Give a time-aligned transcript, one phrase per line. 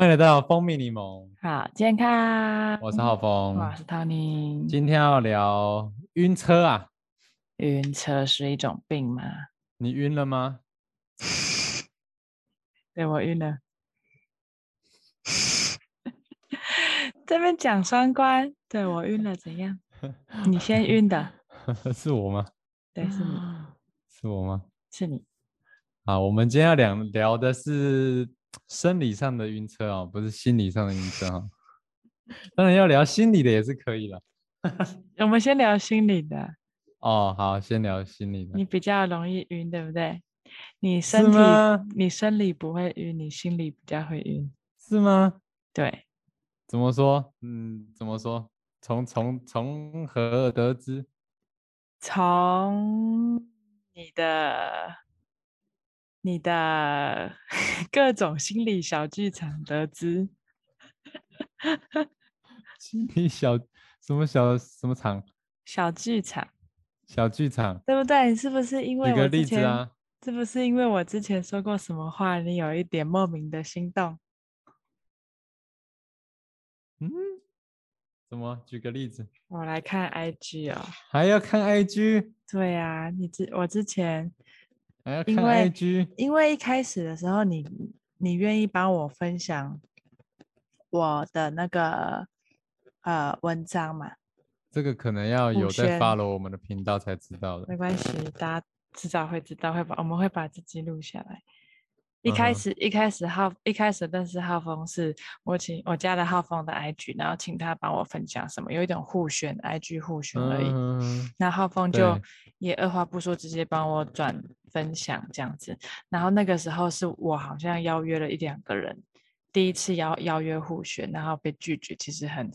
[0.00, 2.78] 欢迎来到蜂蜜柠檬，好健康。
[2.80, 3.54] 我是浩峰。
[3.54, 4.66] 我是 Tony。
[4.66, 6.88] 今天要聊晕车啊，
[7.58, 9.22] 晕车是一种病吗？
[9.76, 10.60] 你晕了吗？
[12.94, 13.58] 对我晕了。
[17.26, 19.78] 这边讲双关，对我晕了怎样？
[20.46, 21.30] 你先晕的，
[21.92, 22.46] 是我吗？
[22.94, 23.38] 对，是你，
[24.08, 24.62] 是我吗？
[24.90, 25.22] 是你。
[26.06, 28.26] 好，我们今天要聊聊的是
[28.68, 31.44] 生理上的晕车哦，不是心理上的晕车哈。
[32.54, 34.22] 当然要聊心理的也是可以了。
[35.18, 36.54] 我们先聊心理的。
[37.00, 38.56] 哦，好，先聊心理的。
[38.56, 40.22] 你比较容易晕，对不对？
[40.80, 41.38] 你身体
[41.94, 45.40] 你生理不会晕，你心里比较会晕，是吗？
[45.72, 46.06] 对。
[46.66, 47.32] 怎么说？
[47.40, 48.50] 嗯，怎么说？
[48.82, 51.06] 从从从何而得知？
[52.00, 53.36] 从
[53.92, 54.94] 你的
[56.22, 57.34] 你的
[57.90, 60.28] 各种心理小剧场得知。
[62.78, 63.58] 心理小
[64.00, 65.22] 什么小什么场？
[65.64, 66.48] 小剧场。
[67.06, 68.34] 小剧场，对不对？
[68.36, 69.90] 是不是因为举个例子啊？
[70.24, 74.18] 是不是因为我之前说过什么话，你有一点莫名的心动？
[77.00, 77.10] 嗯，
[78.28, 78.62] 怎么？
[78.66, 79.26] 举个例子。
[79.48, 80.80] 我来看 IG 哦。
[81.10, 82.32] 还要看 IG？
[82.50, 84.32] 对啊，你之我之前
[85.04, 87.66] 还要看 IG，因为一开始的时候，你
[88.18, 89.80] 你愿意帮我分享
[90.90, 92.26] 我的那个
[93.02, 94.12] 呃文章嘛？
[94.70, 97.66] 这个可能要有在 follow 我们的频道才知道的。
[97.66, 101.42] 没关系，大家迟早会知道，会把我们会把这记录下来。
[102.22, 110.70] 一开始一开始浩一开始认识浩峰是我请我加了浩峰的 IG，然后请他帮我分享什么，有一种互选 IG 互选而已。
[111.38, 112.20] 那浩峰就
[112.58, 115.76] 也二话不说直接帮我转分享这样子。
[116.08, 119.02] 然后那个时候是我好像邀约了一两个人，
[119.52, 122.50] 第一次邀邀约互选，然后被拒绝，其实很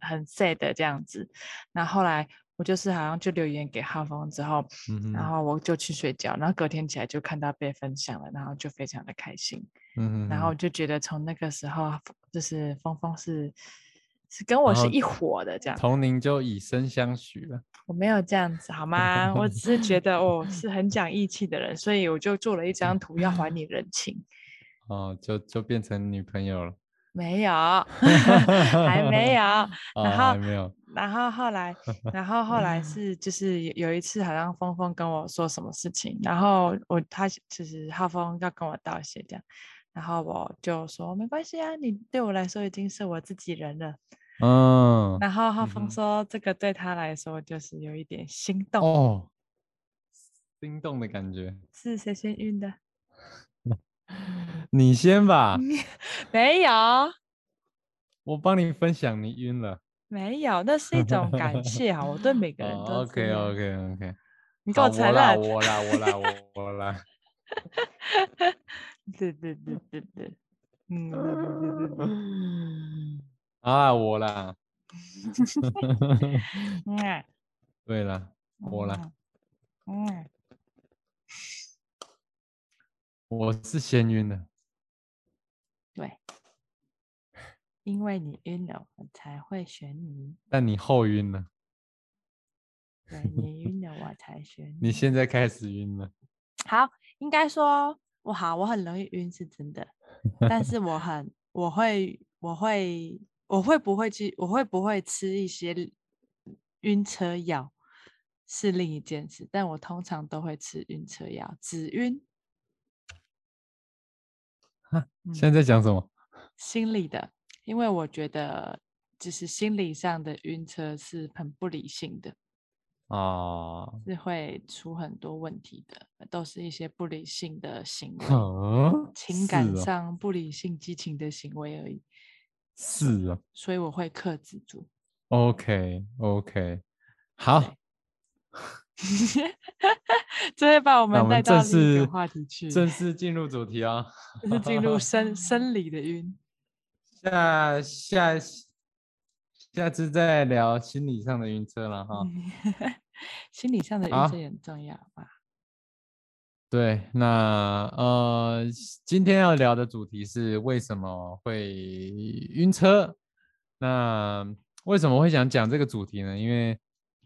[0.00, 1.28] 很 sad 这样子。
[1.72, 2.26] 那后来。
[2.62, 4.64] 我就是好像就留言给浩峰之后，
[5.12, 11.90] 然后我就去睡觉，然后隔天起来就看到被分享了，然后就非常的开心，嗯，然后就觉得从那个时候
[12.30, 13.52] 就是峰峰是
[14.30, 17.60] 是跟我是一伙的这样，从您就以身相许了。
[17.84, 19.34] 我没有这样子好吗？
[19.34, 24.22] 我只是觉得哦是很讲义气的人，所以我就做了一张图要还你人情。
[24.86, 26.72] 哦，就就变成女朋友了。
[27.12, 27.52] 没有，
[28.88, 29.42] 还没有，
[30.02, 31.74] 然后没有，然后后来，
[32.12, 39.44] 然后后来是就是有一次，好像峰峰跟我说什么事情，然后我他就是浩峰要跟我道谢这样，
[39.92, 43.94] 然后我就说没关系啊，你对我来说已经是我自己人了，
[44.42, 49.28] 嗯，然后浩峰说这个对他来说就是有一点心动哦，
[50.60, 52.72] 心动的感觉，是谁先晕的？
[54.70, 55.58] 你先吧，
[56.32, 56.70] 没有，
[58.24, 64.14] 我帮你分享，你晕了，没有，那是一种感谢啊，我对每个人都 OK OK OK，
[64.64, 67.04] 你给我承认，我啦我啦我啦我啦，
[69.18, 70.32] 对对对对对，
[70.88, 71.12] 嗯，
[73.60, 74.56] 啊我 啦，
[77.84, 79.12] 对了我啦，
[79.86, 80.24] 嗯。
[83.34, 84.46] 我是先晕的，
[85.94, 86.18] 对，
[87.82, 90.36] 因为你晕了，我才会选你。
[90.50, 91.46] 但你后晕了，
[93.06, 94.88] 对你晕了，我才选你。
[94.88, 96.12] 你现在开始晕了。
[96.66, 99.88] 好，应该说我好，我很容易晕是真的，
[100.46, 105.74] 但是我很，我会，我会，我会不会去，我会不会吃一些
[106.80, 107.72] 晕车药
[108.46, 112.22] 是另一件事，但我通常都会吃晕车药，止晕。
[115.32, 116.10] 现在在讲什么？
[116.56, 117.30] 心理的，
[117.64, 118.78] 因为我觉得
[119.18, 122.34] 就是心理上的晕车是很不理性的
[123.08, 128.26] 啊，是会出很多问题的，都是一些不理性的行为，
[129.14, 132.02] 情感上不理性、激情的行为而已。
[132.76, 134.86] 是啊，所以我会克制住。
[135.28, 136.80] OK，OK，
[137.36, 137.74] 好。
[140.56, 144.06] 这会把我们带到另一个话题去，正式进入主题啊，
[144.42, 146.36] 是进入生生理的晕。
[147.22, 148.38] 下下
[149.74, 152.26] 下次再聊心理上的晕车了哈。
[153.52, 155.26] 心理上的晕车也很重要吧？
[156.68, 158.64] 对，那呃，
[159.04, 161.70] 今天要聊的主题是为什么会
[162.50, 163.14] 晕车？
[163.78, 164.44] 那
[164.84, 166.36] 为什么会想讲这个主题呢？
[166.36, 166.78] 因为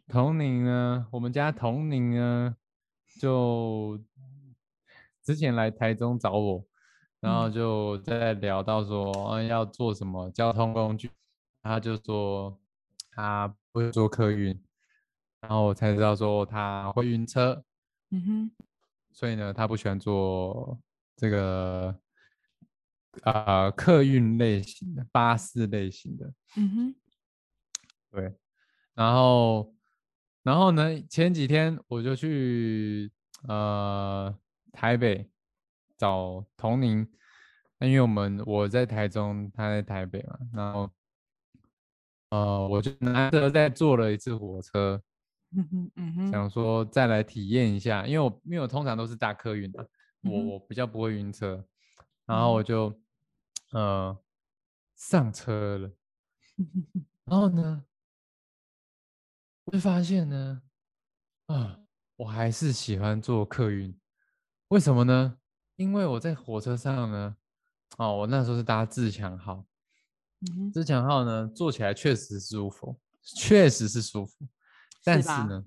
[0.09, 1.07] 童宁呢？
[1.11, 2.57] 我们家童宁呢？
[3.21, 3.99] 就
[5.23, 6.65] 之前来台中找我，
[7.21, 11.11] 然后嗯就在聊到说，嗯，要做什么交通工具，
[11.63, 12.59] 他就说
[13.11, 14.63] 他不会坐客运，
[15.41, 17.65] 然后我才知道说他会晕车，
[18.11, 18.51] 嗯哼，
[19.13, 20.79] 所以呢，他不喜欢坐
[21.17, 21.99] 这个
[23.23, 26.33] 呃客运类型的巴士类型的。
[26.57, 26.95] 嗯哼，
[28.11, 28.35] 对，
[28.95, 29.75] 然后，
[30.47, 31.03] 然后呢？
[31.11, 33.11] 前几天我就去
[33.49, 34.33] 呃
[34.71, 35.29] 台北
[35.99, 37.01] 找童宁，
[37.81, 40.89] 因为我们我在台中，他在台北嘛，然后
[42.31, 45.03] 呃我就难得再坐了一次火车，
[45.57, 49.85] 嗯哼，嗯哼，想说再来体验一下，因为我因为我通常都是搭客运的，
[50.23, 51.57] 我我比较不会晕车，
[52.25, 52.97] 然嗯后我就
[53.73, 54.17] 呃
[54.95, 55.91] 上车了，
[57.27, 57.85] 然后呢，
[59.67, 60.63] 我就发现呢，
[61.47, 61.81] 啊，
[62.15, 63.99] 我还是喜欢坐客运，
[64.69, 65.39] 为什么呢？
[65.75, 67.37] 因为我在火车上呢，
[67.99, 69.67] 哦，我那时候是搭自强号，
[70.53, 74.47] 嗯，自强号呢坐起来确实舒服，确实是舒服，
[75.03, 75.65] 但是吧呢，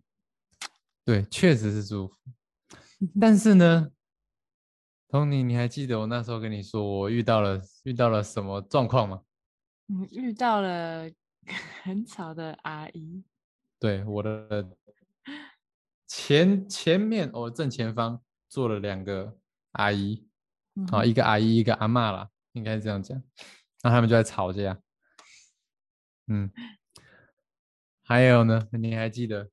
[1.04, 2.16] 对，确实是舒服，
[3.20, 3.92] 但是呢
[5.10, 9.24] ，Tony，你还记得我那时候跟你说我遇到了遇到了什么状况吗？
[9.90, 11.12] 嗯，遇到了
[11.84, 13.26] 很吵的阿姨，
[13.80, 14.78] 对，我的
[16.06, 19.40] 前前面我正前方坐了两个
[19.72, 20.28] 阿姨，
[20.92, 23.24] 啊，嗯一个阿姨，一个阿嬷啦，应该是这样讲。
[23.82, 24.82] 那他们就在吵架。
[26.28, 26.52] 嗯，
[28.04, 29.50] 还有呢，你还记得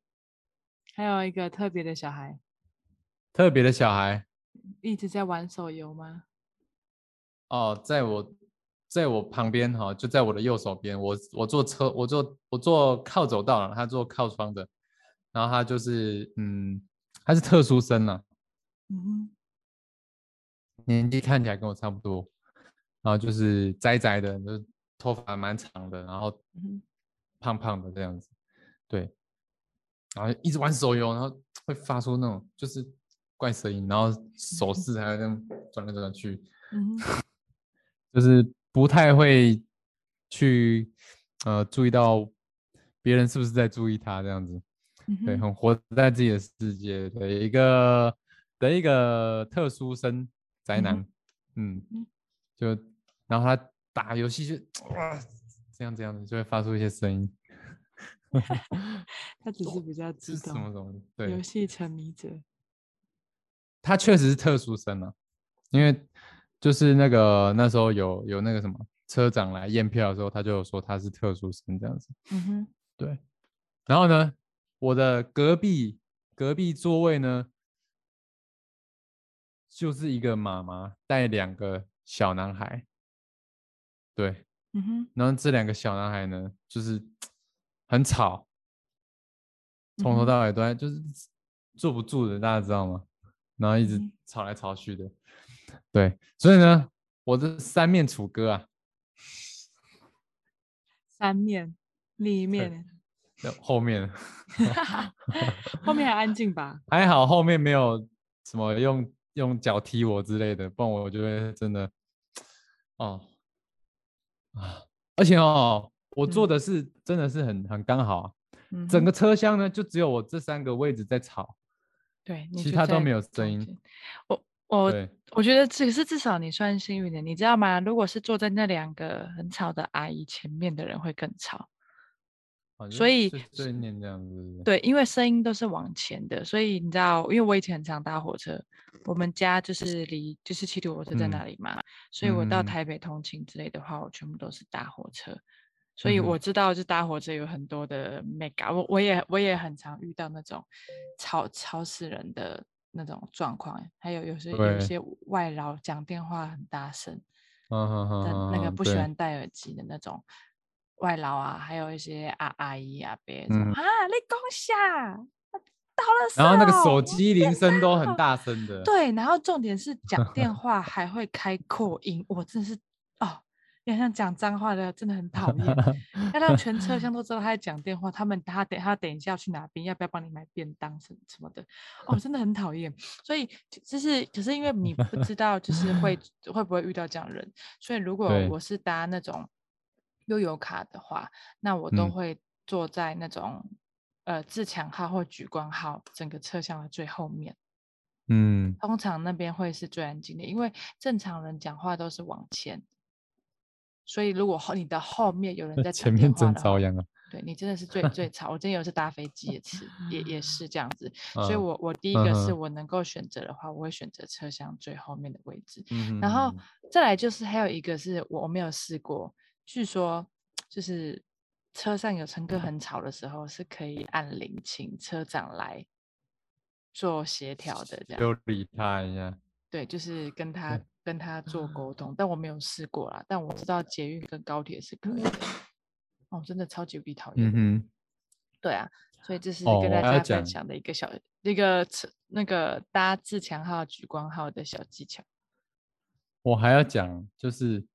[0.95, 2.41] 还有一个特别的小孩，
[3.33, 4.27] 特别的小孩
[4.81, 6.25] 一直在玩手游吗？
[7.49, 8.35] 哦，在我
[8.97, 10.99] 在我旁边哈、就在我的右手边。
[10.99, 14.67] 我我坐车，我坐我坐靠走道了，他坐靠窗的。
[15.33, 16.81] 然后他就是嗯，
[17.23, 18.23] 他是特殊生呐、
[18.89, 19.31] 嗯哼，
[20.87, 22.27] 年纪看起来跟我差不多，
[23.03, 24.65] 然后就是窄窄的，就是
[24.97, 26.43] 头发蛮长的，然后
[27.39, 28.31] 胖胖的这样子，
[28.89, 29.15] 对，
[30.15, 32.89] 然后一直玩手游，然后会发出那种就是
[33.37, 36.97] 怪声音，然后手势还会这样转来转去，嗯，
[38.15, 38.43] 就是
[38.77, 39.59] 不太会
[40.29, 40.93] 去
[41.47, 42.31] 呃注意到
[43.01, 44.61] 别人是不是在注意他这样子，
[45.25, 47.09] 对，很活在自己的世界。
[47.09, 48.15] 的一个
[48.59, 50.29] 的一个特殊生
[50.63, 50.95] 宅男，
[51.55, 52.07] 嗯嗯，
[52.55, 52.69] 就
[53.27, 54.57] 然后他打游戏就
[54.91, 55.19] 哇
[55.73, 57.35] 这样这样子就会发出一些声音，
[59.41, 61.01] 他只是比较这是激动，什么什么？
[61.17, 61.31] 对。
[61.31, 62.29] 游，戏沉迷者。
[63.81, 65.15] 他确实是特殊生啊，
[65.71, 66.07] 因为
[66.61, 72.09] 就是那个那时候有有那个什么车长来验票的时候，他就有说他是特殊生这样子。
[72.33, 72.67] 嗯哼，
[72.97, 73.19] 对，
[73.85, 74.35] 然后呢，
[74.79, 75.99] 我的隔壁
[76.35, 77.47] 隔壁座位呢，
[79.69, 82.85] 就是一个妈妈带两个小男孩，
[84.15, 87.03] 对，嗯哼，然后这两个小男孩呢，就是
[87.87, 88.49] 很吵，
[89.99, 91.01] 从头到尾都在就是
[91.77, 93.05] 坐不住的，大家知道吗？
[93.57, 95.11] 然后一直嗯吵来吵去的，
[95.93, 96.91] 对，所以呢，
[97.25, 98.67] 我的三面楚歌啊，
[101.11, 101.75] 三面，
[102.17, 102.85] 另一面，
[103.43, 104.11] 那后面
[105.83, 106.81] 后面还安静吧？
[106.89, 108.09] 还好后面没有
[108.45, 111.91] 什么用用脚踢我之类的，不然我就会真的
[112.97, 113.21] 哦
[114.53, 114.83] 啊，
[115.17, 118.33] 而且哦，我坐嗯的是、真的是很很刚好啊，
[118.71, 121.57] 嗯整个车厢呢就只有我这三个位置在吵，
[122.25, 123.79] 对，其他都没有声音。
[124.29, 124.93] 我我，
[125.33, 127.81] 我觉得只是至少你算幸运的，你知道吗？
[127.81, 131.69] 如果是坐在那两个很吵的阿姨前面的人会更吵。
[132.91, 138.63] 所以碎碎念这样子对，因为声音都是往前的，所以你知道，因为我以前很常搭火车，
[139.07, 141.81] 我们家就是离就是七里火车在那嗯里嘛，
[142.11, 145.35] 所以我到台北通勤之类的话，我全部都是搭火车，
[145.97, 150.63] 所以我知道就搭火车有很多的 mega，我我也我也很常遇到那种
[151.19, 152.63] 吵吵死人的
[152.97, 157.21] 那种状况，还有有时有一些外劳讲电话很大声，
[157.71, 160.23] 嗯那个不喜欢戴耳机的那种
[160.97, 165.17] 外劳啊，还有一些阿阿姨阿伯说、嗯啊，你讲下，
[165.95, 172.79] 到了然后那个手手机铃声都很大声的，对，然后重点是讲电 话还会开扩音，我真的是哦，
[173.87, 175.67] 要像讲脏话的真的很讨厌，
[176.35, 181.65] 要让全车厢都知道他在讲电话，他们他等他等一下要去哪边，要不要帮你买便当什么什么的，
[182.07, 182.93] 哦，真的很讨厌。
[183.25, 183.49] 所以
[183.85, 186.19] 就是可是因为你不知道就是会
[186.53, 189.49] 会不会遇到这样的人，所以如果我是搭那种
[190.27, 192.11] 悠游卡的话，那我都嗯。
[192.11, 193.65] 会坐在那种
[194.25, 197.55] 呃自强号或莒光号整个车厢的最后面。
[198.27, 202.83] 嗯，通常那边会是最安静的，因为正常人讲话都是往前，
[204.07, 207.05] 所以如果后你的后面有人在前面真遭殃啊。
[207.29, 208.51] 对你真的是最最吵。
[208.51, 215.85] 我之前有一次搭飞机也是，也也是这样子， 所以嗯我我第一个是我能够选择的话，我会选择车厢最后面的位置。
[215.91, 216.55] 嗯然后
[216.89, 219.35] 再来就是还有一个是我我没有试过，
[219.67, 220.25] 据说
[220.69, 221.21] 就是
[221.75, 225.85] 车上有乘客很吵的时候是可以按铃请车长来
[226.95, 229.37] 做协调的，这样就理他一下。
[229.69, 235.31] 对，就是跟他对跟他做沟通，但我没有试过啦，但我知道捷运跟高铁是可以的。
[236.31, 237.49] 哦，真的超级无敌讨厌。
[237.49, 237.89] 嗯哼，
[238.61, 238.91] 对啊，
[239.23, 241.09] 所以这是哦跟大家分享的一个小
[241.43, 245.23] 那个车那个搭自强号、莒光号的小技巧。
[246.43, 247.87] 我还要讲，就是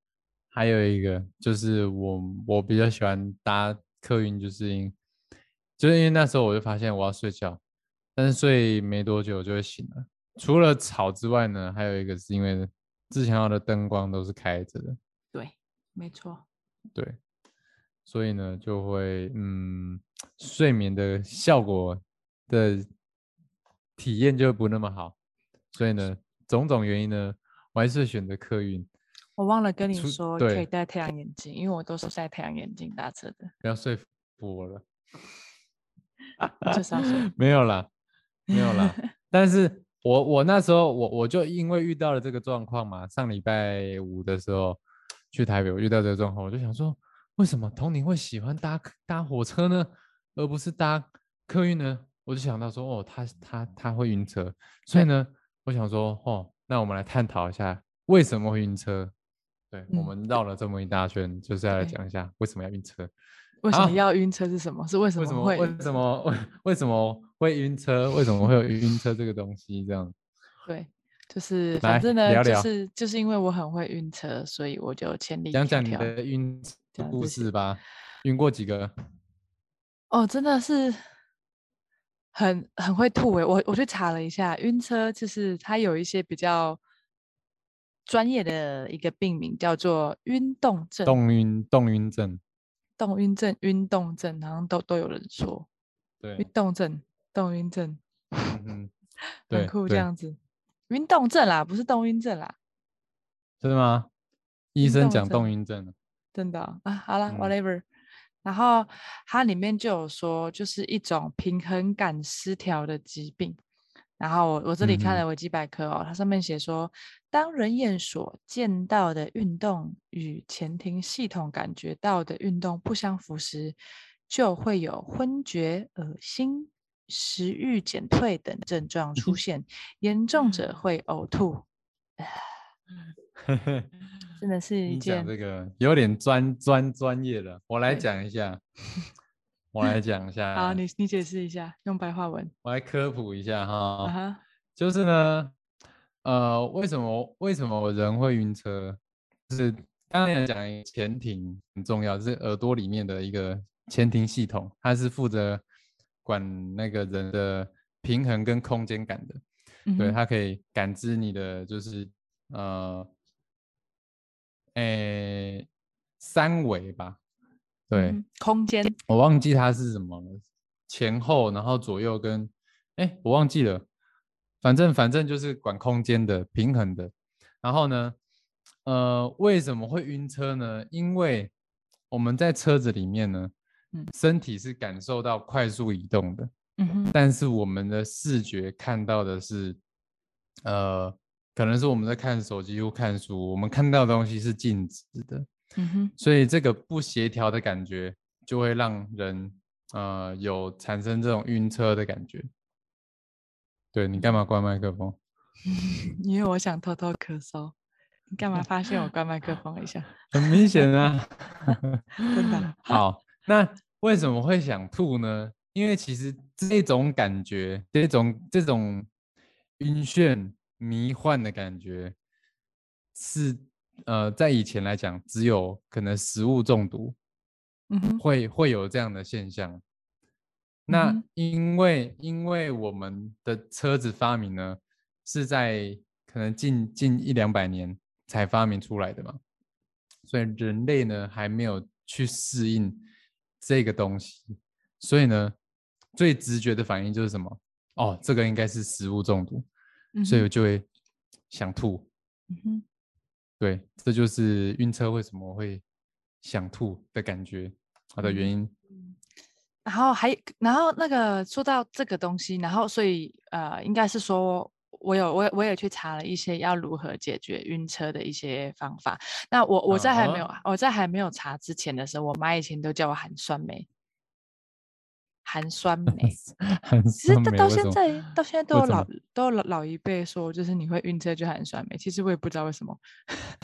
[0.48, 4.94] 还有一个，就是我我比较喜欢搭客运，就是因
[5.78, 7.60] 就是因为那时候我就发现我要睡觉，
[8.16, 10.06] 但是睡没多久就会醒了。
[10.40, 12.66] 除了吵之外呢，还有一个是因为
[13.12, 14.98] 自强号的灯光都是开着的，
[15.32, 15.52] 对，
[15.94, 16.48] 没错。
[16.94, 17.18] 对，
[18.06, 20.00] 所以呢就会嗯，
[20.38, 22.02] 睡眠的效果
[22.48, 22.84] 的
[23.96, 25.18] 体验就不那么好，
[25.74, 27.36] 所以呢，种种原因呢，
[27.74, 28.88] 我还是选择客运。
[29.36, 33.96] 我忘了跟你出说，可以戴太阳眼镜，因为我都是戴太阳眼镜搭车的，不要说
[34.38, 34.84] 服我了，
[36.74, 36.96] 就是
[37.38, 37.90] 没有啦，
[38.46, 38.96] 没有啦。
[39.30, 44.80] 但是我我那时候我我就因为遇到了这个状况嘛，上礼拜五的时候
[45.32, 46.98] 去台北，我遇到这个状况，我就想说，
[47.36, 49.86] 为什么童宁会喜欢搭搭火车呢，
[50.36, 51.04] 而不是搭
[51.48, 52.00] 客运呢？
[52.24, 54.54] 我就想到说，哦，他他他会晕车，
[54.86, 55.28] 所以呢，
[55.64, 59.12] 我想说，哦，那我们来探讨一下为什么会晕车。
[59.70, 63.08] 对，我嗯们绕了这么一大圈，就是要来对讲一下为什么要晕车。
[63.64, 64.86] 为什么要晕车是什么？
[64.88, 65.58] 是为什为什么会？
[65.58, 68.12] 为什么为为什么会晕车？
[68.12, 69.84] 为什么会有晕车这个东西？
[69.84, 70.14] 这样
[70.68, 70.86] 对，
[71.28, 75.70] 就是反正呢，聊聊就是就是因为我很会晕车，所以我就千里讲迢迢。
[75.70, 76.62] 讲你的晕
[76.94, 77.80] 车故事吧。
[78.26, 78.92] 晕过几个？
[80.10, 80.94] 哦，真的是
[82.30, 86.80] 很很会吐诶，我我去查了一下，晕车就是它有一些比较
[88.06, 92.40] 专业的一个病名，叫做晕动症、动晕动晕症。
[92.98, 95.68] 动晕症、晕动症，好像都都有人说
[96.20, 97.02] 对晕，动症、
[97.34, 97.98] 动晕症，
[98.30, 98.90] 嗯，
[99.50, 100.36] 很酷这对样子。
[100.90, 102.56] 运动症啦，不是动晕症啦，
[103.60, 104.08] 真的吗？
[104.74, 105.94] 医生讲晕动晕症了。
[106.34, 107.82] 真的哦啊，好了嗯，whatever。
[108.42, 108.86] 然后
[109.26, 113.56] 它里面就有说，就是一种平衡感失调的疾病。
[114.18, 116.92] 然后我我这里看了维基百科哦，它上面写说，
[117.30, 123.76] 当人眼所见到的运动与前庭系统感觉到的运动不相符时，
[124.28, 126.70] 就会有昏厥、恶心、
[127.12, 129.64] 食欲减退等症状出现，
[130.00, 131.62] 严重者会呕吐。
[134.40, 138.60] 真的是一你讲件这个有点专专专业了，我来对讲一下。
[139.72, 140.54] 我来讲一下。
[140.60, 142.50] 好，你你解释一下，用白话文。
[142.62, 144.08] 我来科普一下啊哈。
[144.08, 144.40] 哈，
[144.76, 145.52] 就是呢，
[146.24, 148.98] 呃，为什么为什么人会晕车？
[149.48, 149.72] 就是
[150.10, 153.58] 刚刚也讲前庭很重要，就是耳朵里面的一个
[153.90, 155.62] 前庭系统，它是负责
[156.24, 159.34] 管那个人的平衡跟空间感的。
[159.34, 159.42] 对，
[159.86, 162.08] 嗯对它可以感知你的就是
[162.50, 163.08] 呃，
[164.76, 165.68] 诶
[166.20, 167.18] 三维吧。
[167.90, 170.40] 对，嗯空间，我忘记它是什么了，
[170.88, 172.50] 前后，然后左右跟，
[172.96, 173.86] 哎，我忘记了，
[174.62, 177.12] 反正反正就是管空间的平衡的。
[177.60, 178.14] 然后呢，
[178.86, 180.86] 呃，为什么会晕车呢？
[180.90, 181.52] 因为
[182.10, 183.52] 我们在车子里面呢，
[183.94, 189.76] 嗯身体是感受到快速移动的，嗯哼，但是我们的视觉看到的是，
[190.64, 191.14] 呃，
[191.54, 195.46] 可能是我们在看手机或看书，我们看到的东西是静止的。
[195.78, 198.14] 嗯哼，所以这个不协调的感觉
[198.46, 199.52] 就会让人
[199.94, 202.44] 呃有产生这种晕车的感觉。
[203.94, 205.14] 对你干嘛关麦克风？
[206.24, 207.72] 因为我想偷偷咳嗽，
[208.30, 210.04] 你干嘛发现我关麦克风一下？
[210.32, 211.28] 很明显啊。
[212.18, 215.52] 真的好，那为什么会想吐呢？
[215.74, 219.06] 因为其实这种感觉，这种这种
[219.78, 222.14] 晕眩、迷幻的感觉，
[223.16, 223.58] 是
[224.06, 227.16] 呃在以前来讲，只有可能食物中毒
[228.20, 229.82] 会会有这样的现象。
[230.86, 234.78] 那因为因为我们的车子发明呢，
[235.26, 239.40] 是在可能近近一两百年才发明出来的嘛，
[240.26, 242.94] 所以人类呢还没有去适应
[243.62, 244.58] 这个东西，
[245.00, 245.54] 所以呢
[246.18, 247.62] 最直觉的反应就是什么？
[247.94, 249.64] 哦，这个应该是食物中毒。
[250.26, 250.86] 所以我就会
[251.50, 252.06] 想吐。
[252.50, 252.84] 嗯哼，
[253.58, 255.82] 对，这就是晕车为什么会
[256.42, 257.72] 想吐的感觉，
[258.10, 258.70] 它的原因。
[259.86, 264.70] 然后还然后那个说到这个东西，然后所以呃，应该是说
[265.02, 269.20] 我有我也我也去查了一些要如何解决晕车的一些方法。
[269.50, 273.88] 那我我在还没有、啊我在还没有查之前的时候，我妈以前都叫我含酸梅，
[275.44, 276.12] 含酸 梅。
[276.84, 281.98] 很其实到到现在到现在都有老都有老老一辈说，就是你会晕车就含酸梅。
[281.98, 282.98] 其实我也不知道为什么，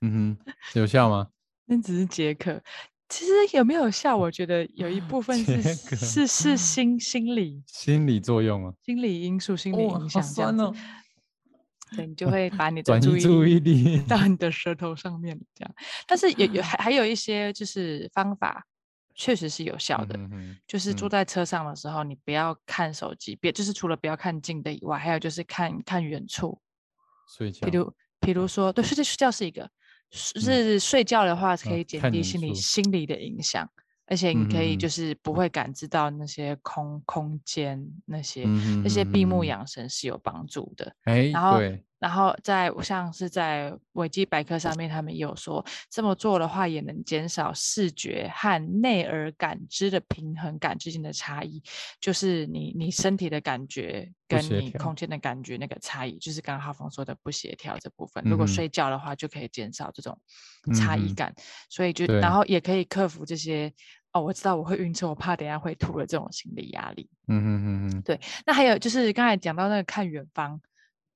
[0.01, 1.27] 嗯哼，有效吗？
[1.65, 2.61] 那只是解渴。
[3.09, 4.17] 其实有没有效？
[4.17, 5.61] 我觉得有一部分是
[5.95, 10.63] 是是心心理心理作用啊，心理因素、心理影响这样子。
[11.95, 13.99] 对你就会把你的注意力。
[14.07, 15.75] 到你 的舌头上面，这样。
[16.07, 18.65] 但是有有还还有一些就是方法，
[19.15, 20.19] 确实是有效的。
[20.67, 26.59] 就是坐嗯在车上的时候，你不要看手机，别就是除了不要看近的以外，还有就是看看远处。
[27.27, 29.69] 睡觉比，如比如说，对，睡觉睡觉是一个，
[30.11, 33.69] 是是睡觉的话可啊以减低心理处心理的影响，
[34.07, 40.91] 而且你可以就是不会感知到那些空空间那些嗯那些闭目养神是有帮助的。
[41.03, 51.61] 哎，然后对，然后在像是在维基百科上面，他们也有说，这么做的话也能减少视觉和内耳感知的平衡感之间的差异，
[51.99, 58.23] 就是你你身体的感觉跟你空间的感觉那个差异，就是刚刚浩峰说的不协调这部分。
[58.25, 60.17] 如果睡觉的话，就可以减少这种
[60.75, 61.33] 差异感，
[61.69, 63.73] 所以就然后也可以克服这些
[64.11, 67.09] 哦，我知道我会晕车，我怕等下会吐的这种心理压力。
[67.27, 70.61] 嗯嗯嗯嗯，对，那还有就是刚才讲到那个看远方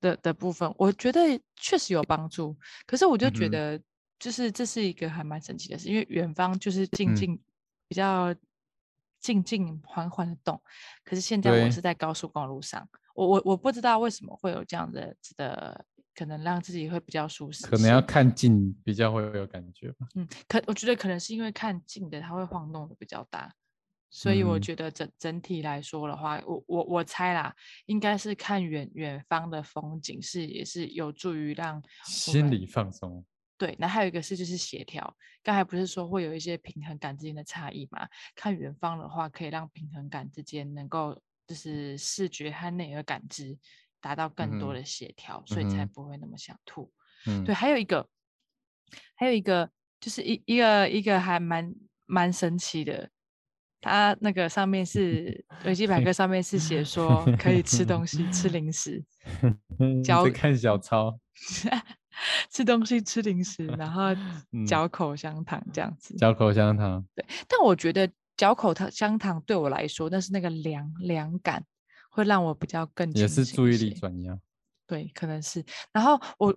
[0.02, 1.20] 的的部分，我觉得
[1.56, 2.54] 确实有帮助。
[2.84, 3.80] 可是我就觉得，
[4.18, 7.40] 就是这是一个还蛮神奇的事，因为远方就是静嗯静、
[7.88, 8.34] 比较
[9.20, 10.60] 静静缓缓的动。
[11.04, 17.66] 可是现在我是在高速公路上，我我我不知道为什么会有这样的的，可能让自己会比较舒适。
[17.68, 20.08] 可能要看近比较会有感觉吧。
[20.16, 23.50] 嗯，可我觉得可能是因为看近的，它会晃动的比较大，
[24.14, 27.52] 所以我嗯觉得整整体来说的话，我我我猜啦，
[27.86, 33.24] 应该是看远远方的风景是也是有助于让心理放松，
[33.56, 33.74] 对。
[33.78, 38.06] 那还有一个是就是协调，刚才不是说会有一些平衡感之间的差异嘛？
[38.34, 43.58] 看远方的话，可以让平衡感之间能够就是视觉和内耳感知
[43.98, 46.92] 达到更多的协调，所以才不会那么想吐。
[47.26, 48.06] 嗯，对，还有一个，
[49.14, 53.08] 还有一个就是一一个一个还蛮蛮神奇的，
[53.82, 59.04] 它那个上面是维基百科上面是写说可以吃东西、吃零食、
[59.78, 61.18] 你嚼看小抄，
[62.48, 64.14] 吃东西、吃零食，然后
[64.52, 66.14] 嗯嚼口香糖这样子。
[66.14, 71.64] 嚼口香糖，对但我觉得嚼口糖香糖对我来说，那是那个凉凉感，
[72.08, 74.38] 会让我比较更也是注意力转移啊。
[74.86, 75.64] 对，可能是。
[75.92, 76.56] 然后我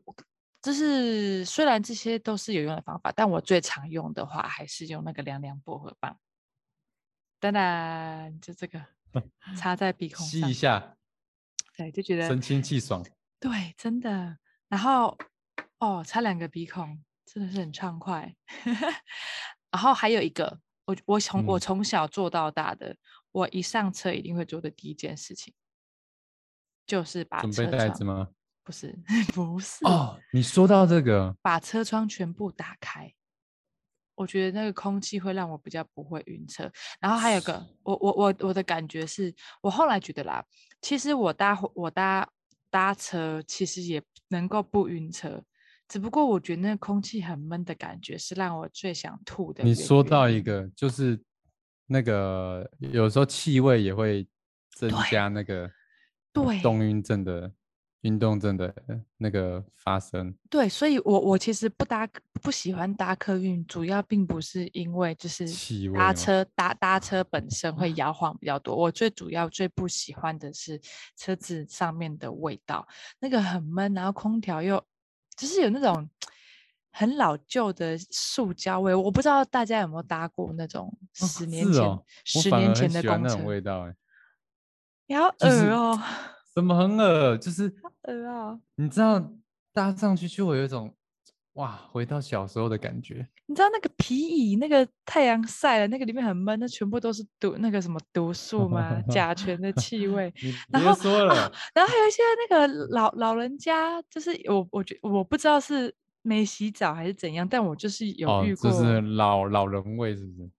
[0.62, 6.16] 就是虽然这些都是有用的方法，但我最常用的话还是用那个凉凉薄荷棒。
[7.40, 8.84] 当然，就这个
[9.58, 10.96] 插在鼻孔吸一，下，
[11.78, 13.04] 对，就觉得神清气爽。
[13.40, 14.38] 对，真的。
[14.68, 15.18] 然后
[15.80, 18.36] 哦，插两个鼻孔真的是很畅快。
[19.72, 22.96] 然后还有一个，我我从我嗯从小做到大的，
[23.32, 25.54] 我一上车一定会做的第一件事情，
[26.88, 28.04] 就是把准备袋子？
[28.04, 28.30] 吗？
[28.64, 28.98] 不是，
[29.36, 33.14] 不是哦，你说到这个，把车窗全部打开，
[34.16, 36.72] 我觉得那个空气会让我比较不会晕车。
[37.00, 40.44] 然后还有个，我我我我的感觉是，我后来觉得啦，
[40.82, 42.28] 其实我搭我搭
[42.70, 45.44] 搭车其实也能够不晕车，
[45.88, 51.20] 只不过我觉得那个空气很闷的感觉是让我最想吐的你原说到，一个，就是
[51.88, 54.28] 那个有时候气味也会
[54.72, 55.70] 增加那个
[56.34, 56.60] 对。
[56.62, 57.52] 动晕症的
[58.06, 58.74] 运动症的
[59.18, 60.34] 那个发生。
[60.50, 62.08] 对，所以我我其实不搭
[62.42, 65.46] 不喜欢搭客运，主要并不是因为就是
[65.94, 67.00] 搭车搭搭？
[67.00, 70.80] 车本身会摇晃比较多，我最主要最不喜欢的是
[71.16, 72.88] 车子上面的味道，
[73.20, 74.84] 那个很闷，然后空调又
[75.36, 76.10] 就是有那种
[76.92, 80.88] 很老旧的塑胶味，我不知道大家有没有搭过那种
[81.22, 83.96] 哦十年前、十年前的公很喜欢那种，味道，哎，
[85.08, 86.02] 你好就是恶哦，
[86.56, 87.38] 怎么很恶？
[87.38, 87.72] 就是
[88.04, 88.58] 恶啊。
[88.76, 89.32] 你知道
[89.74, 90.96] 搭上去就会有一种
[91.54, 93.28] 哇，回到小时候的感觉。
[93.48, 99.00] 你知道那个皮椅，那个太阳晒了，那个里面很闷，那全部都是毒那个什么毒素吗？
[99.10, 100.34] 甲醛的气 味。
[100.70, 108.72] 然后别说啊了， 然后还有一些那个老老人家，就是我我觉我不知道是没洗澡还是怎样，但我就是有哦遇，过。
[108.72, 110.50] 就是老老人味，是不是？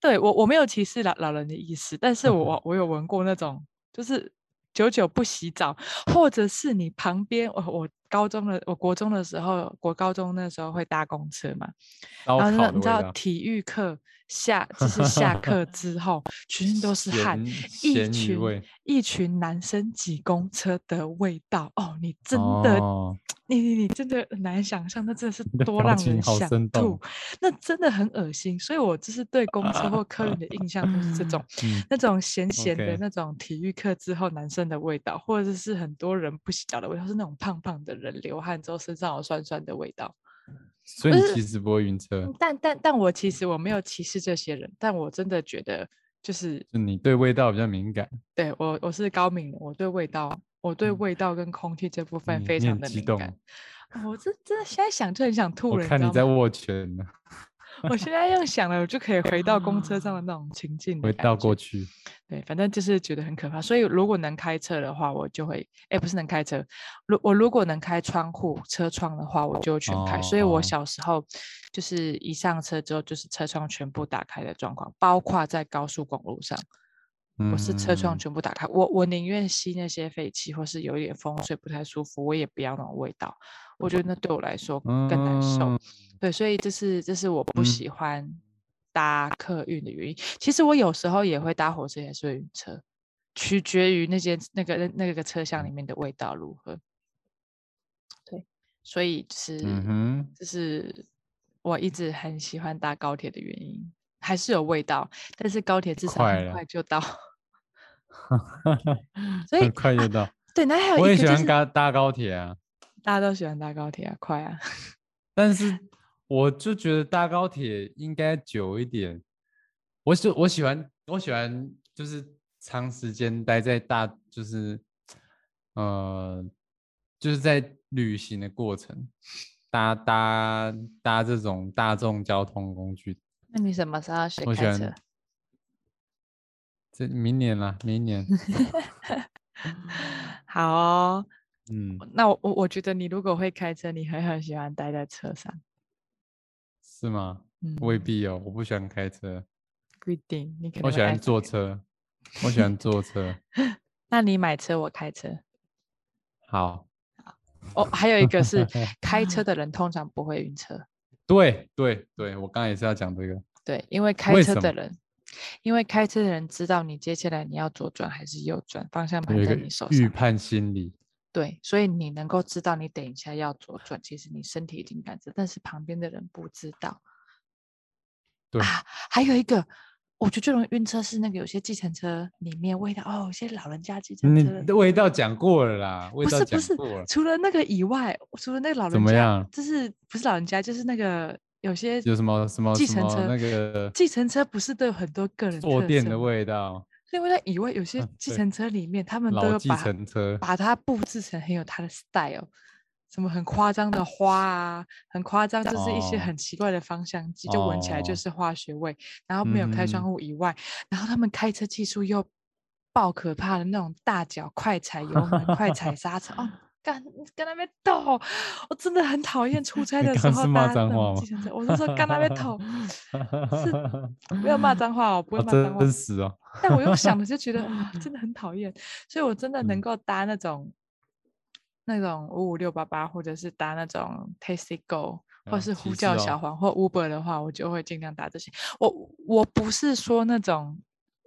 [0.00, 4.32] 对我我没有歧视老老人的意思，但是我我 我有闻过那种，就是
[4.72, 5.76] 久久不洗澡，
[6.12, 11.68] 或者是你旁边，我我高中的我国中的时候，国高中那时候会搭公车嘛，
[12.24, 13.10] 然后你知道。
[13.12, 13.98] 体育课
[14.30, 17.38] 下就是下课之后，全身都是汗，
[17.82, 22.80] 一群一群男生挤公车的味道哦，你真的。
[23.50, 26.96] 你你你真的很难想象，那真的是多让人想吐，
[27.40, 28.56] 那真的很恶心。
[28.56, 31.44] 所以我就是对公车或客运的印象都是这种，
[31.90, 40.14] 那种咸咸的那种体育课之后男生的味道，或者是很多人不洗澡的味道，是那种胖胖的人流汗之后身上有酸酸的味道。
[40.84, 45.88] 所以你其实不会晕车，但但但我其实我没有歧视这些人，但我真的觉得
[46.22, 48.08] 就是就你对味道比较敏感。
[48.34, 50.40] 对我我是高敏，我对味道。
[50.62, 53.34] 我对味道跟空气这部分非常的敏感，
[54.04, 55.82] 我这真的现在想就很想吐了。
[55.82, 57.04] 我看你在握拳呢。
[57.88, 61.86] 我现在用想了，我就可以回到公车上的那种情境，回到过去。
[62.28, 63.60] 对，反正就是觉得很可怕。
[63.60, 66.64] 所以如果能开车的话，我就会，哎，不是能开车，
[67.06, 70.20] 如我如果能开窗户车窗的话，我就全开。
[70.22, 71.24] 所以我小时候
[71.72, 76.58] 就是一上车之后，就是车窗全部打开的状况，包括在高速公路上。
[77.52, 83.34] 我是车窗全部打开，我我宁愿吸那些废气，或是有一点风吹不太舒服，我也不要那种味道。
[83.80, 85.76] 我觉得那对我来说更难受。
[86.20, 88.28] 对，所以这是这是我不喜欢
[88.92, 90.14] 搭客运的原因。
[90.38, 92.80] 其实我有时候也会搭火车，也是晕车，
[93.34, 96.78] 取决于那间那个那那个车厢里面的味道如何。
[98.26, 98.44] 对，
[98.82, 101.06] 所以是嗯这是
[101.62, 103.90] 我一直很喜欢搭高铁的原因，
[104.20, 107.00] 还是有味道，但是高铁至少很快就到。
[109.48, 110.28] 所以很快就到。
[110.54, 112.54] 对，那还有我也喜欢搭搭高铁啊。
[113.02, 114.58] 大家都喜欢搭高铁啊，快啊。
[115.34, 115.78] 但是
[116.26, 119.22] 我就觉得搭高铁应该久一点。
[120.02, 122.26] 我喜我喜欢我喜欢就是
[122.60, 124.80] 长时间待在大就是
[125.74, 126.44] 呃
[127.18, 129.08] 就是在旅行的过程
[129.70, 133.18] 搭搭搭这种大众交通工具。
[133.48, 134.94] 那你什么时候学开车？
[136.92, 138.26] 这明年了，明年。
[140.44, 141.26] 好哦，
[141.70, 145.60] 嗯，那我我我觉得你如果会开车，你很很喜欢待在车上，
[146.82, 147.42] 是吗？
[147.60, 149.44] 嗯，未必哦，我不喜欢开车。
[150.00, 151.80] 不一定，你可能我喜欢坐车，
[152.44, 153.36] 我喜欢坐车。
[154.08, 155.38] 那你买车，我开车。
[156.48, 156.88] 好。
[157.16, 157.82] 好。
[157.82, 158.66] 哦，还有一个是
[159.00, 160.86] 开车的人通常不会晕车。
[161.26, 163.40] 对对对，我刚刚也是要讲这个。
[163.64, 164.98] 对，因为开车的人。
[165.62, 169.96] 因为开车的人知道你接下来你要左转还是右转，方向盘在你手上。
[169.96, 170.92] 预判心理。
[171.32, 177.00] 对，所以你能够知道你等一下要左转，其实你身体已经感知，但是旁边的人不知道。
[178.50, 178.66] 对啊，
[179.10, 179.64] 还有一个，
[180.18, 189.48] 我觉得最容易晕车是那个有些计程车里面味道哦，有些老人家计程车的味道讲过了啦，不是不是，除了那个以外，除了那个老人家，怎么样？
[189.52, 191.38] 就是不是老人家，就是那个。
[191.62, 196.82] 有些有什么什么计程车那个计程车不是都有很多个人坐垫的味道？
[197.10, 202.48] 另外以外，有些计程车里面他们都计程车把它布置成很有它的 style，
[203.12, 208.96] 什么很夸张的花啊，很夸张，就是一些很奇怪的方向机，就闻起来就是化学味。
[209.26, 210.54] 然后没有开窗户以外，
[210.88, 212.24] 然后他们开车技术又
[212.92, 216.48] 爆可怕的那种大脚快踩油门、快 踩刹车哦。
[216.82, 217.02] 干
[217.36, 218.20] 跟那边斗，
[218.68, 221.54] 我真的很讨厌出差的时候搭那种计程车。
[221.54, 222.58] 我是说干那边 抖，
[223.62, 225.80] 是不要骂脏话哦，不会骂脏话。
[225.80, 226.34] 真实哦。
[226.62, 227.62] 但我又想着 就觉得
[228.00, 228.72] 真的很讨厌，
[229.08, 230.72] 所以我真的能够搭那种
[231.84, 238.50] 那种五五六八八，或者是搭那种 Tasty Go，或是呼叫小黄或 Uber 的话，我就会尽量搭这些。
[238.78, 240.78] 我我不是说那种。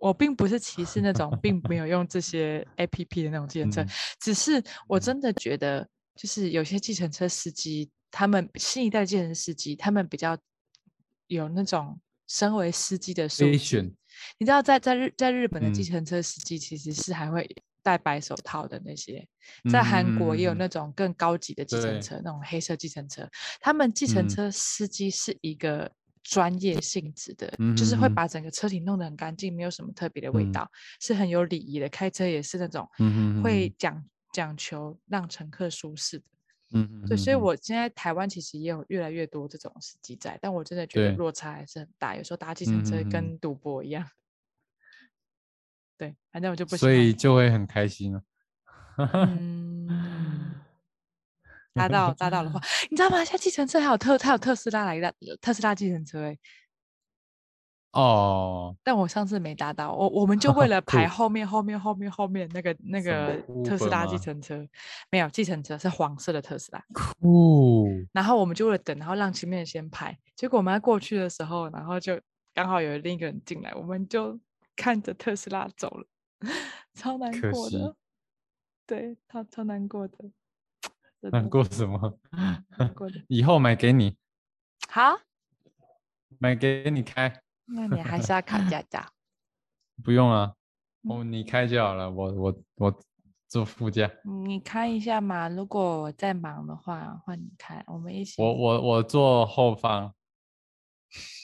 [0.04, 3.86] 我并不是歧视那种 并没有用这些 A P P 的那种计程车，
[4.20, 10.38] 只是我真的觉得，就是有些计程车司机，他们新一代计程车司机，他们比较
[11.28, 13.82] 有那种身为司机的素质。
[14.38, 17.48] 你知道，在在日在日本的计程车司机其实是还会
[17.82, 19.26] 戴白手套的那些，
[19.72, 20.68] 在韩国也有那。
[20.68, 23.26] 种更高级的计程车，那种黑色计程车，
[23.62, 25.90] 他们计程车司机是一个。
[26.24, 31.88] 专业性质的，就是会把整个车体弄得很干净，没有什么特别的味道，是很有礼仪的。
[31.90, 32.90] 开车也是那种
[33.44, 36.26] 会讲讲求让乘客舒适的。
[36.76, 42.16] 嗯，对，所以我现在台湾其实也有越来越多这种司机在，但我真的觉得落差还是很大。
[42.16, 44.10] 有时候搭计程车跟赌博一样。
[45.98, 46.76] 对，反正我就不。
[46.76, 48.24] 所以就会很开心了。
[51.74, 52.60] 搭到搭到的话，
[52.90, 53.24] 你知道吗？
[53.24, 56.38] 现在计程车还有特，还有特斯拉来的特斯拉计程车，哎，
[57.92, 64.68] 哦， 但我上次没搭到，我我们就为了排后面后面后面后面那个那个特斯拉计程车，
[65.10, 72.20] 没有计程车是黄色的特斯拉，酷，然后我们就为了等，然后让前面的先排，结果我们要过去的时候，然后就
[72.54, 74.40] 刚好有另一个人进来，我们就
[74.76, 76.06] 看着特斯拉走了，
[76.94, 77.96] 超难过的，
[78.86, 80.32] 对，超超难过的，真
[81.32, 82.20] 难过什么？
[82.78, 83.24] 难过的。
[83.30, 84.18] 以后买给你，
[84.90, 85.20] 好，
[86.40, 89.06] 买给你开，那你还是要考驾照。
[90.04, 90.54] 不用啊，
[91.04, 93.00] 嗯哦，你开就好了，我我我
[93.48, 94.10] 坐副驾。
[94.46, 98.42] 你开一下嘛，如果我在忙的话，换你开，我们一起。
[98.42, 100.14] 我我我坐后方，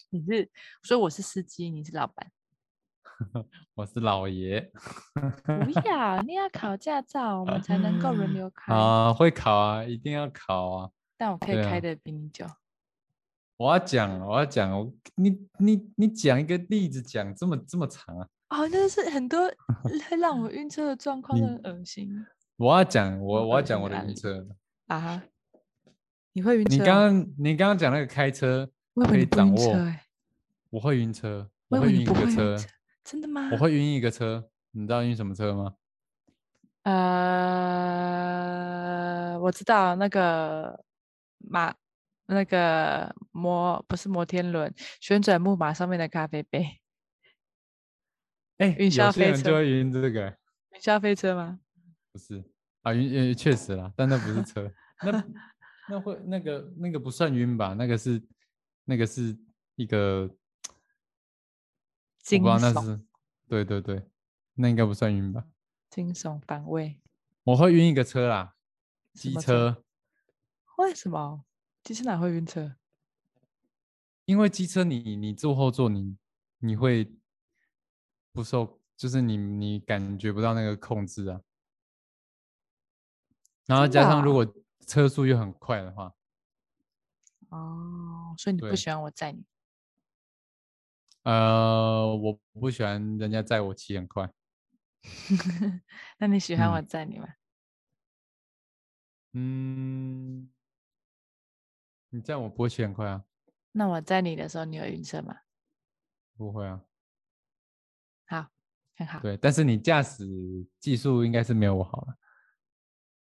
[0.09, 0.49] 你是，
[0.83, 2.31] 所以我是司机，你是老板。
[3.75, 4.71] 我是老爷
[5.43, 8.73] 不要，你要考驾照，我们才能够轮流 开。
[8.73, 10.89] 啊，会考啊，一定要考啊！
[11.17, 12.45] 但我可以开的比你久。
[13.57, 18.27] 我要讲，我要讲，我你你你讲一个例子，讲这么这么长啊！
[18.49, 19.47] 哦，那是很多
[20.09, 22.25] 会让我晕车的状况，很恶心
[22.57, 24.47] 我要讲，我我要恶讲我的晕车。
[24.87, 25.21] 啊！
[26.33, 26.77] 你会晕车哦？
[26.77, 28.69] 你刚刚你刚刚讲那个开车
[29.07, 30.05] 可以掌握，哎，
[30.69, 32.55] 我会晕车，我会晕车，
[33.09, 33.49] 真的吗？
[33.51, 35.73] 我会晕一个车，你知道晕什么车吗？
[36.83, 36.93] 呃，
[39.39, 40.85] 我知道那个
[41.39, 41.73] 马，
[42.27, 46.79] 那个摩不是摩天轮，旋转木马上面的咖啡杯，
[48.59, 50.37] 哎，云霄飞车人就会晕这个，
[50.75, 51.59] 云霄飞车吗？
[52.13, 52.43] 不是
[52.83, 55.25] 啊，晕呃确实啦，但那不是车，那
[55.89, 57.73] 那会那个那个不算晕吧？
[57.73, 58.21] 那个是
[58.85, 59.35] 那个是
[59.77, 60.29] 一个，
[62.37, 63.01] 不知道那悚，是，
[63.47, 64.07] 对对对，
[64.55, 65.47] 那应该不算晕吧？
[65.89, 67.01] 惊悚反胃。
[67.45, 68.55] 我会晕一个车啦，
[69.13, 69.83] 机么车车，
[70.77, 71.45] 为什么？
[71.83, 72.75] 机车哪会晕车？
[74.25, 76.17] 因为机车你你坐后座你
[76.59, 77.11] 你会
[78.31, 81.41] 不受，就是你你感觉不到那个控制啊。
[83.65, 84.45] 然后真的啊加上如果
[84.85, 86.13] 车速又很快的话，
[87.49, 89.43] 哦，所以你不对喜欢我载你？
[91.29, 94.33] 呃，我不喜欢人家载我骑很快，
[96.17, 97.27] 那你喜欢我嗯载你吗？
[99.33, 100.49] 嗯，
[102.09, 103.23] 你载我不会骑很快啊？
[103.73, 105.35] 那我载你的时候，你有晕车吗？
[106.35, 106.81] 不会啊，
[108.25, 108.49] 好，
[108.95, 109.19] 很好。
[109.19, 110.25] 对，但是你驾驶
[110.79, 112.17] 技术应该是没有我好了，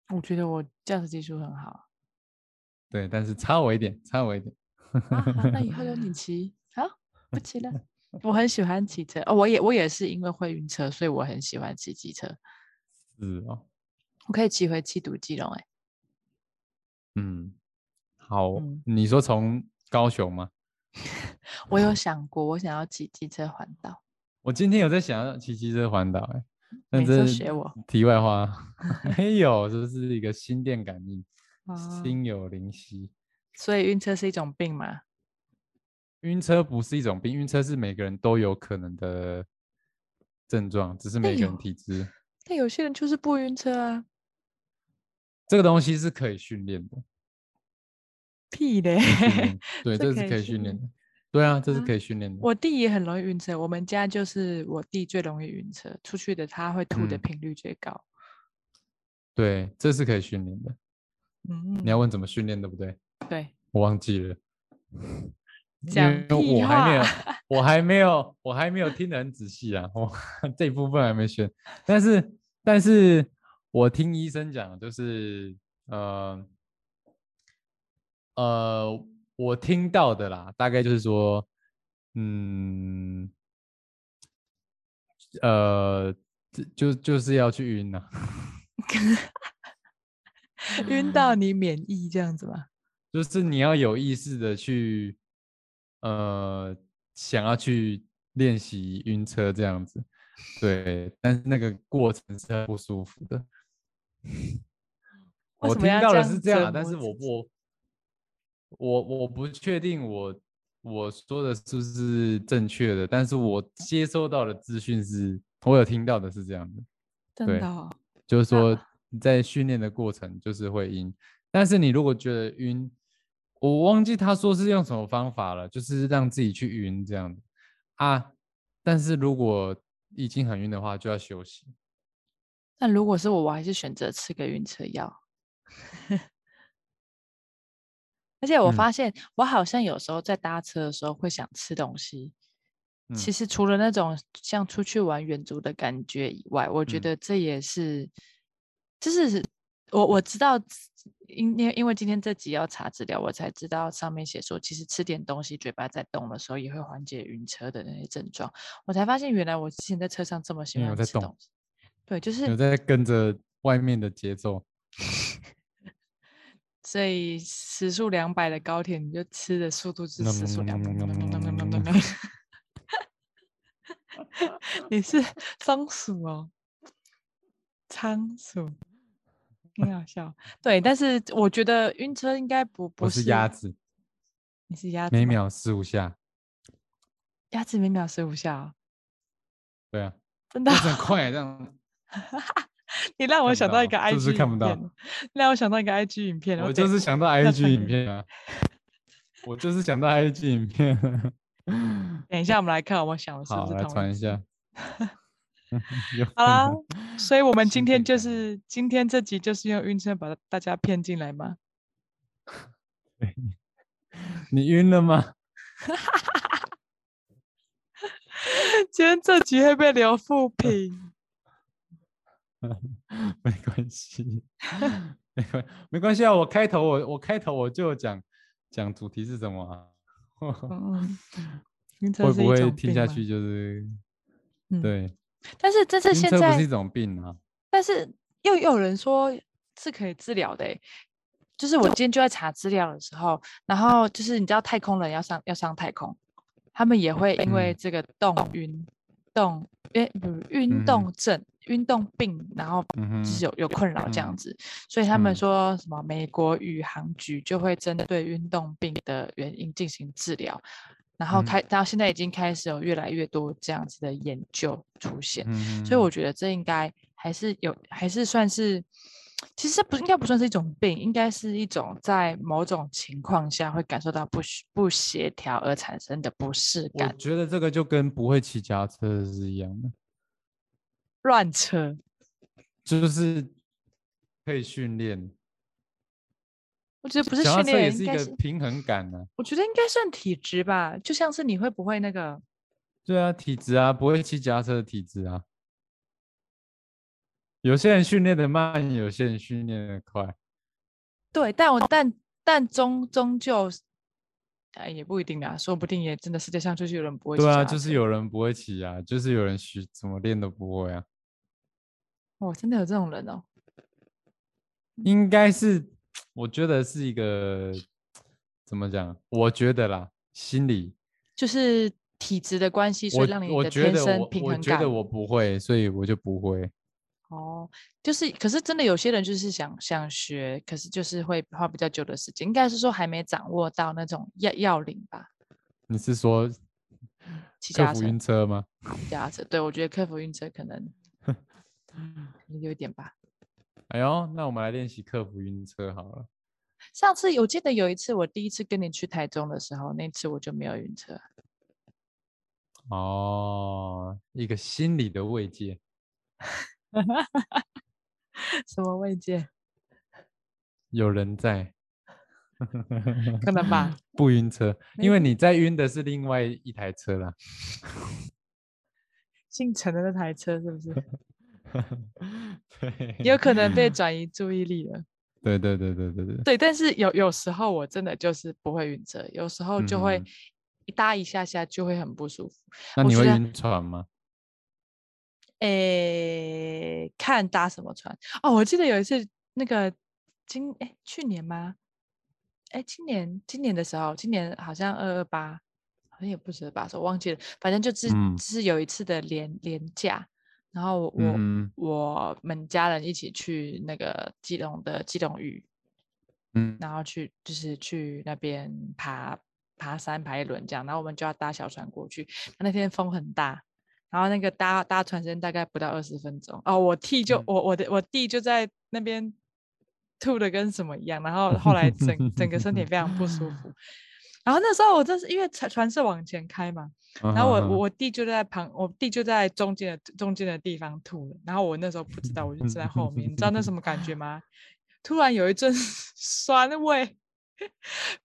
[0.09, 1.89] 我觉得我驾驶技术很好。
[2.91, 4.53] 对，但是差我一点，差我一点。
[5.09, 6.53] 啊，那以后 有你骑。
[6.75, 6.99] 好，
[7.31, 7.71] 不骑了。
[8.23, 12.27] 我很喜欢骑车，哦，我也我也是因为会晕车，所以我很喜欢骑机车。
[13.19, 13.67] 是哦，
[14.27, 15.67] 我可以骑回七堵基隆，哎，
[17.15, 17.55] 嗯，
[18.17, 20.51] 好，嗯你说从高雄吗？
[21.71, 24.03] 我有 想过，我想要骑机车环岛。
[24.43, 26.45] 我今天有在想要骑机车环岛，哎，
[26.91, 28.75] 但每次都这学我题外话，
[29.17, 31.25] 没有，这是一个心电感应，
[31.65, 33.11] 哦心有灵犀。
[33.55, 35.03] 所以晕车是一种病吗？
[36.23, 39.45] 晕车不是一种病，晕车是每个人都有可能的
[40.49, 42.09] 症状，只是每个人有体质。
[42.45, 44.05] 但有些人就是不晕车啊，
[45.47, 47.03] 这个东西是可以训练的，
[48.51, 48.99] 屁嘞！
[49.85, 50.89] 对，这是可以以训练的。
[51.31, 52.39] 对啊，这是啊可以训练的。
[52.43, 58.05] 我弟也很容易晕车，我们家就是我弟最容易晕车，出去的他会吐的嗯频率最高。
[59.35, 60.77] 对，这是可以训练的。
[61.49, 62.99] 嗯，你要问怎么训练，对不对？
[63.29, 64.37] 对，我忘记了，
[64.91, 65.42] 因
[65.91, 67.03] 讲为屁我还没有，
[67.49, 70.11] 我还没有，我还没有听得很仔细啊，我
[70.57, 71.51] 这一部分还没选。
[71.85, 73.29] 但是，但是
[73.71, 76.47] 我听医生讲，就是呃
[78.37, 79.05] 呃，
[79.37, 81.47] 我听到的啦，大概就是说，
[82.15, 83.31] 嗯，
[85.43, 86.15] 呃，
[86.53, 88.09] 这就就是要去晕呐、
[90.89, 92.69] 晕到你免疫这样子吧？
[93.13, 95.17] 就是你要有意识的去，
[96.03, 96.77] 呃，
[97.15, 100.05] 想要去练习晕车这样子，
[100.61, 103.45] 对，但是那个过程是很不舒服的。
[105.59, 107.49] 我听到的是这样啊，但是我不
[108.79, 110.41] 我我不确定我
[110.81, 116.83] 我说的是不是正确的，但是我接收到的资讯是，我有听到的是这样的。
[117.35, 117.91] 对真的哦，
[118.27, 118.77] 就是说
[119.11, 121.15] 你在训练的过程就是会晕，
[121.51, 122.91] 但是你如果觉得晕，
[123.63, 127.41] 我忘记他说是用什么方法了，就是让自己去晕这样子
[127.95, 128.33] 啊。
[128.83, 129.77] 但是如果
[130.17, 131.65] 已经很晕的话，就要休息。
[132.77, 135.23] 但如果是我，我还是选择吃个晕车药。
[138.41, 142.33] 而且我嗯发现，我好像有时候在搭车的时候会想吃东西，
[143.15, 148.11] 其嗯实除了那种像出去玩远足的感觉以外，我觉嗯得这也是，
[148.99, 149.41] 就是
[149.93, 150.59] 我我知道，
[151.29, 158.53] 因因为因为今天这集要查资料，我才知道上面写说，其实吃点东西，嘴巴在动的时候也会缓解晕车的那些症状。
[158.85, 161.49] 我才发现，原来我之前在车上这么喜欢吃东西。
[162.05, 164.65] 对，就是有在跟着外面的节奏。
[166.85, 170.79] 所以时速两百的高铁，你就吃的速度是嗯时速两
[174.91, 175.25] 你是
[175.61, 176.51] 松鼠哦，
[177.89, 178.69] 仓鼠，
[179.83, 180.35] 很好笑。
[180.63, 183.75] 对，但是我觉得晕车应该不不我是鸭，子，
[184.69, 186.17] 你是鸭子，每秒十五下。
[187.51, 188.73] 鸭子每秒十五下、哦，
[189.91, 190.13] 对啊，
[190.49, 191.75] 真的很快这样。
[193.19, 194.69] 你让我想到一个 IG 是看不到，
[195.33, 198.25] 让我想到一个 IG 影片，我就是想到 IG 影片啊，
[199.47, 200.99] 我就是想到 IG 影片。
[202.29, 204.41] 等一下我们来看，我想的是不好，来传一下。
[206.19, 206.71] 有好啦，
[207.19, 211.57] 所以我们今天就是今天这集就是用晕车把大家骗进来吗？
[214.51, 215.35] 你晕了吗？
[218.91, 221.13] 今天这集会被留负评。
[223.43, 224.45] 没关系，
[225.35, 226.33] 没关没关系啊。
[226.35, 228.23] 我开头我我开头我就讲
[228.71, 229.87] 讲主题是什么啊？
[230.41, 231.19] 嗯，
[232.19, 233.89] 会不会听下去就是
[234.71, 235.17] 嗯对？
[235.59, 237.35] 但是这是晕现在车不是一，种病啊。
[237.71, 238.11] 但是
[238.43, 239.33] 又又有人说
[239.81, 240.81] 是可以治疗的欸、
[241.57, 246.17] 就是我今天就在查资料的时候，然后就是你知道太空人要上要上太空，
[246.73, 247.77] 他们也会因为嗯。
[247.79, 248.87] 这个动晕
[249.33, 250.85] 动诶不是运嗯。
[250.85, 252.85] 动症、运动病，然后
[253.23, 254.37] 就是有有困扰这样嗯。
[254.37, 254.57] 子，
[254.89, 255.37] 所以他们嗯。
[255.37, 260.61] 说什么美国宇航局就会针对运动病的原因进行治疗，
[261.23, 268.83] 然后嗯开到现在已经开始有越来越多这样子的研究出现，嗯所以我觉得这应该还是有，还是算是，
[269.55, 274.41] 其实这不应该不算是一种病，应该是一种在某种情况下会感受到不
[274.73, 279.89] 不协调而产生的不适感我感，觉得这个就跟不会骑脚踏车是一样的，
[281.23, 281.97] 乱车。
[282.85, 283.47] 就是
[284.45, 285.31] 可以训练。
[287.03, 292.41] 我觉得不是训练，也是一个平衡感呢、我觉得应该算体质吧，就像是你会不会那个。
[293.05, 295.43] 对啊，体质啊，不会骑脚踏车的体质啊。
[297.63, 300.37] 有些人训练的慢，有些人训练的快。
[301.33, 302.13] 对，但我但
[302.45, 303.69] 但终终究，
[304.75, 311.05] 哎，也不一定啊，说不定也真的世界上就是有人不会骑对啊，就是有人不会骑啊，就是有人学怎么练都不会啊。
[312.39, 313.43] 哦，真的有这种人哦。
[314.97, 315.92] 应该是，
[316.35, 317.73] 我觉得是一个
[318.65, 319.17] 怎么讲？
[319.29, 320.95] 我觉得啦，心理，
[321.35, 324.59] 就是体质的关系，所以让你天生得我平衡感。
[324.59, 326.71] 我觉得我不会，所以我就不会。
[327.29, 327.69] 哦，
[328.03, 335.27] 就是，可是真的有些人就是想想学，可是就是会花比较久的时间，应该是说还没掌握到那种要要领吧。
[335.87, 336.47] 你是说
[337.75, 338.65] 克服晕，车吗？
[338.83, 340.93] 骑脚踏车，对我觉得克服晕车可能
[341.25, 341.35] 可
[342.49, 343.15] 能有一点吧。
[343.93, 346.27] 哎呦，那我们来练习克服晕车好了。
[346.95, 351.21] 上次我记得有一次，我第一次跟你去台中的时候，那次我就没有晕车。
[352.89, 355.79] 哦，一个心理的慰藉。
[358.67, 359.51] 什么慰藉？
[360.89, 361.75] 有人在，
[363.45, 363.95] 可能吧。
[364.17, 367.35] 不晕车，因为你在晕的是另外一台车啦。
[369.51, 370.95] 姓陈的那台车是不是？
[372.81, 375.03] 对，有可能被 转移注意力了。
[375.43, 380.27] 对对对对对对，对，但是有有时候我真的就是不会晕车，有时候就会嗯
[380.87, 382.55] 一搭一下下就会很不舒服。
[382.97, 384.07] 那你会晕船吗？
[385.61, 388.53] 诶，看搭什么船哦。
[388.53, 389.93] 我记得有一次，那个
[390.47, 391.77] 今诶去年吗？
[392.73, 395.53] 诶，今年今年的时候，今年好像二二八，
[396.09, 397.39] 好像也不是二八，我忘记了。
[397.61, 400.29] 反正就只嗯只是有一次的连连假，
[400.73, 405.63] 然后我我、嗯我们家人一起去那个基隆的基隆屿，
[406.55, 409.39] 嗯然后去就是去那边爬
[409.77, 412.27] 爬山爬一轮这样，然后我们就要搭小船过去。
[412.59, 413.63] 那天风很大，
[414.11, 419.33] 然后那个搭搭船时间大概不到二十分钟哦，我弟就、嗯我我的我弟就在那边
[420.19, 423.73] 吐的跟什么一样，然后 后来整整个身体非常不舒服。
[424.45, 426.91] 然后那时候我真是因为船船是往前开嘛，
[427.23, 434.43] 嗯然后我我我弟就在旁，我弟就在中间的中间的地方吐了，然后我那时候不知道，我就站在后面，你知道那什么感觉吗？
[435.03, 435.73] 突然有一阵
[436.15, 437.17] 酸味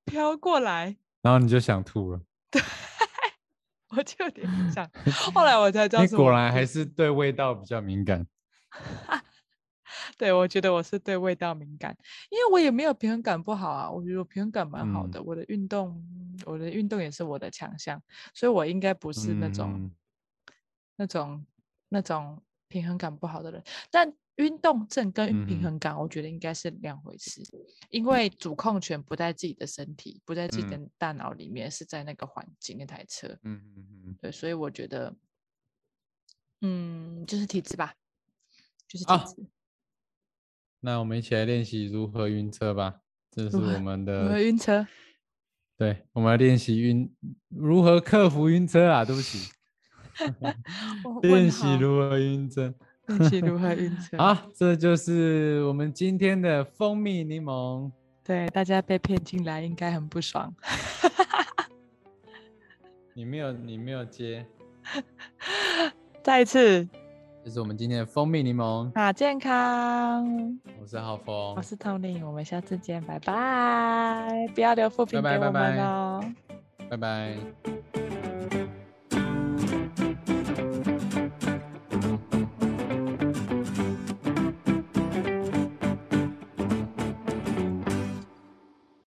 [0.05, 2.21] 飘过来，然后你就想吐了。
[2.51, 2.61] 对
[3.89, 4.89] 我就有点想。
[5.33, 8.25] 后来我才知道你果然还是对味道比较敏感。
[10.17, 11.95] 对，我觉得我是对味道敏感，
[12.31, 15.21] 因为我也没有平衡感不好啊，我觉得我平衡感蛮好嗯的。
[15.21, 16.03] 我的运动，
[16.45, 18.01] 我的运动也是我的强项，
[18.33, 19.91] 所以我应该不是那种、嗯
[20.99, 21.45] 那种
[21.89, 23.63] 那种平衡感不好的人。
[23.91, 27.39] 但运动症跟平衡感，我觉得应该是两回事，
[27.91, 33.27] 因为主控权不在自己的身体，不在自己的大脑里面，是在那个环境那台车。
[33.43, 35.15] 嗯嗯嗯对，所以我觉得，
[36.61, 37.93] 嗯，就是体质吧，
[38.87, 39.35] 就是体啊质。
[40.79, 42.95] 那我们一起来练习如何晕车吧。
[43.31, 44.87] 这是我们的如何的，晕车？
[45.77, 47.11] 对，我们来练习晕，
[47.49, 49.05] 如何克服晕车啊？
[49.05, 49.51] 对不起，
[51.03, 52.73] 我练习如何晕车。
[53.07, 54.17] 练习如何晕 车？
[54.17, 57.91] 好，这就是我们今天的蜂蜜柠檬。
[58.23, 60.53] 对，大家被骗进来应该很不爽。
[63.13, 64.45] 你没有，你没有接，
[66.23, 66.87] 再一次，
[67.47, 68.91] 这是我们今天的蜂蜜柠檬。
[68.93, 70.27] 好健康，
[70.81, 74.49] 我是浩峰我，是 Tony，我们下次见，拜拜！
[74.53, 76.25] 不要留负评拜给我们拜拜拜哦。
[76.89, 77.37] 拜拜。